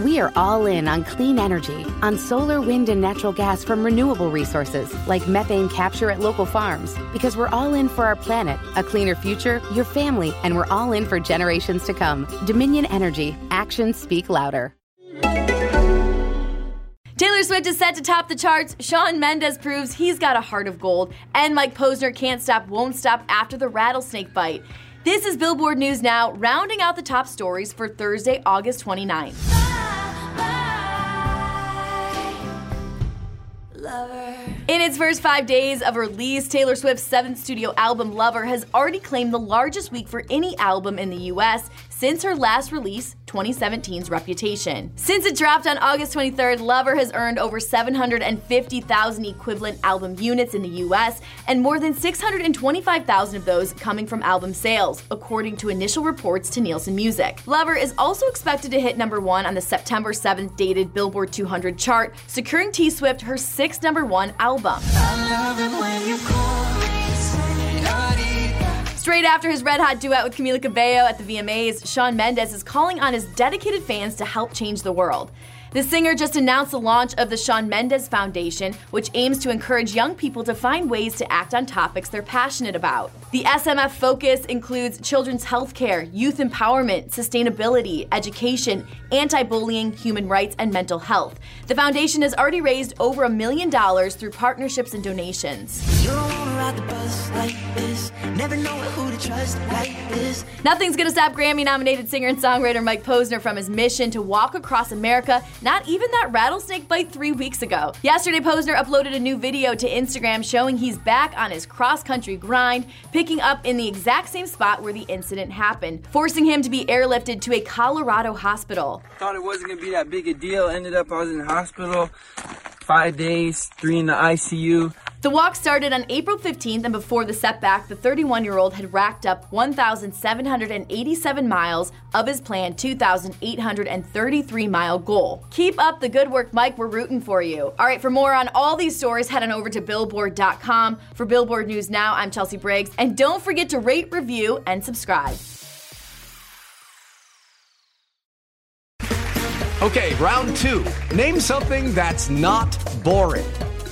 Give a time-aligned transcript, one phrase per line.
[0.00, 4.30] We are all in on clean energy, on solar, wind, and natural gas from renewable
[4.30, 6.96] resources like methane capture at local farms.
[7.12, 10.92] Because we're all in for our planet, a cleaner future, your family, and we're all
[10.92, 12.26] in for generations to come.
[12.46, 13.36] Dominion Energy.
[13.50, 14.74] Actions speak louder.
[17.18, 18.76] Taylor Swift is set to top the charts.
[18.80, 21.12] Shawn Mendes proves he's got a heart of gold.
[21.34, 24.62] And Mike Posner can't stop, won't stop after the rattlesnake bite.
[25.04, 29.89] This is Billboard News Now, rounding out the top stories for Thursday, August 29th.
[34.70, 39.00] In its first five days of release, Taylor Swift's seventh studio album, Lover, has already
[39.00, 44.10] claimed the largest week for any album in the US since her last release, 2017's
[44.10, 44.90] Reputation.
[44.96, 50.62] Since it dropped on August 23rd, Lover has earned over 750,000 equivalent album units in
[50.62, 56.02] the US, and more than 625,000 of those coming from album sales, according to initial
[56.02, 57.40] reports to Nielsen Music.
[57.46, 61.78] Lover is also expected to hit number one on the September 7th dated Billboard 200
[61.78, 64.80] chart, securing T Swift her sixth number one album.
[69.20, 72.62] Straight after his red hot duet with Camila Cabello at the VMAs, Shawn Mendes is
[72.62, 75.30] calling on his dedicated fans to help change the world.
[75.72, 79.94] The singer just announced the launch of the Shawn Mendes Foundation, which aims to encourage
[79.94, 83.12] young people to find ways to act on topics they're passionate about.
[83.30, 90.56] The SMF focus includes children's health care, youth empowerment, sustainability, education, anti bullying, human rights,
[90.58, 91.38] and mental health.
[91.66, 95.86] The foundation has already raised over a million dollars through partnerships and donations.
[100.64, 104.54] Nothing's gonna stop Grammy nominated singer and songwriter Mike Posner from his mission to walk
[104.54, 107.92] across America, not even that rattlesnake bite three weeks ago.
[108.02, 112.38] Yesterday, Posner uploaded a new video to Instagram showing he's back on his cross country
[112.38, 116.70] grind, picking up in the exact same spot where the incident happened, forcing him to
[116.70, 119.02] be airlifted to a Colorado hospital.
[119.18, 120.68] Thought it wasn't gonna be that big a deal.
[120.68, 122.08] Ended up, I was in the hospital
[122.80, 124.94] five days, three in the ICU.
[125.22, 128.90] The walk started on April 15th, and before the setback, the 31 year old had
[128.90, 135.44] racked up 1,787 miles of his planned 2,833 mile goal.
[135.50, 136.78] Keep up the good work, Mike.
[136.78, 137.74] We're rooting for you.
[137.78, 140.98] All right, for more on all these stories, head on over to Billboard.com.
[141.14, 145.36] For Billboard News Now, I'm Chelsea Briggs, and don't forget to rate, review, and subscribe.
[149.82, 150.82] Okay, round two.
[151.14, 153.44] Name something that's not boring.